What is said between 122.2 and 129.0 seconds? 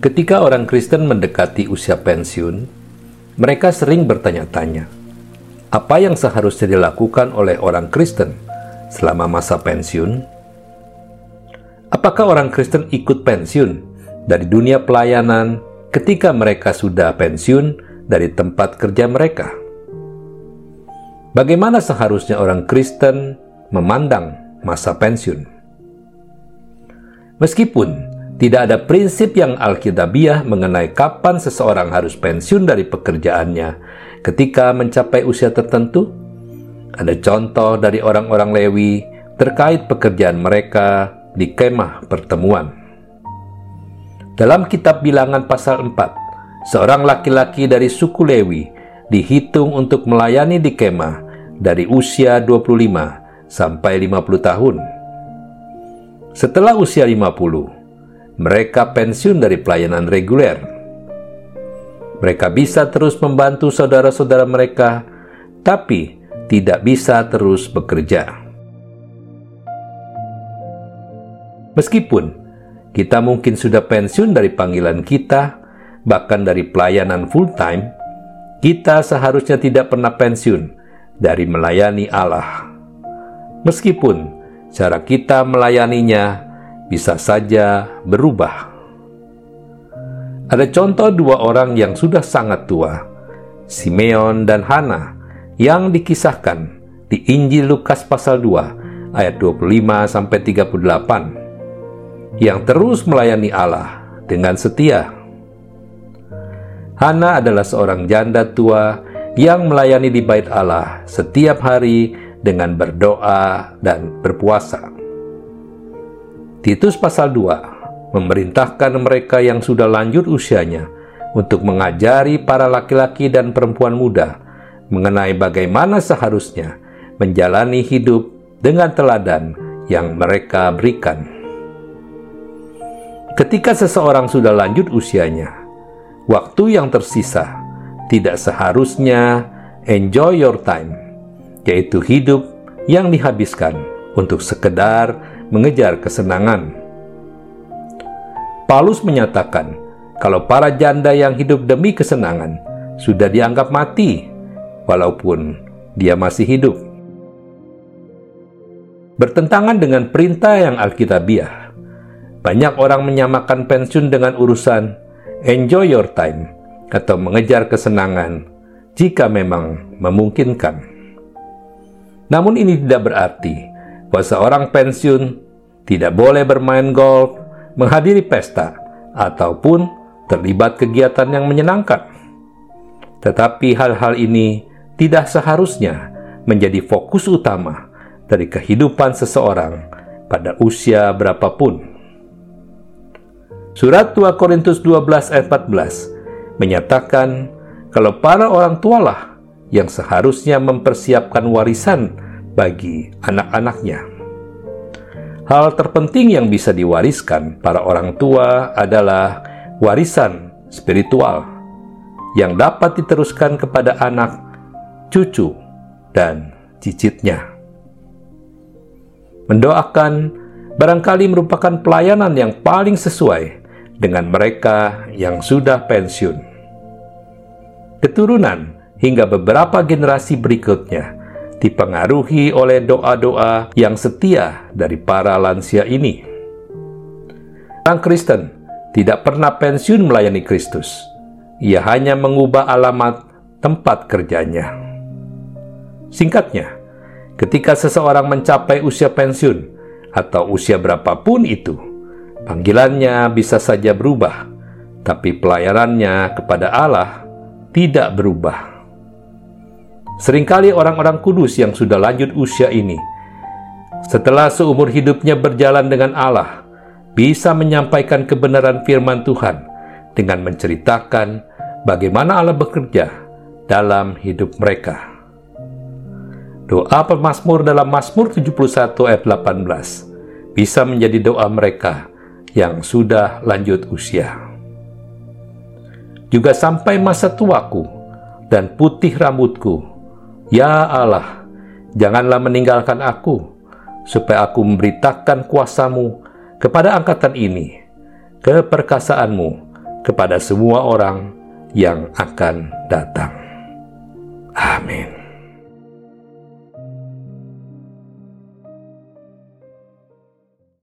para laki-laki dan perempuan muda mengenai bagaimana seharusnya menjalani hidup dengan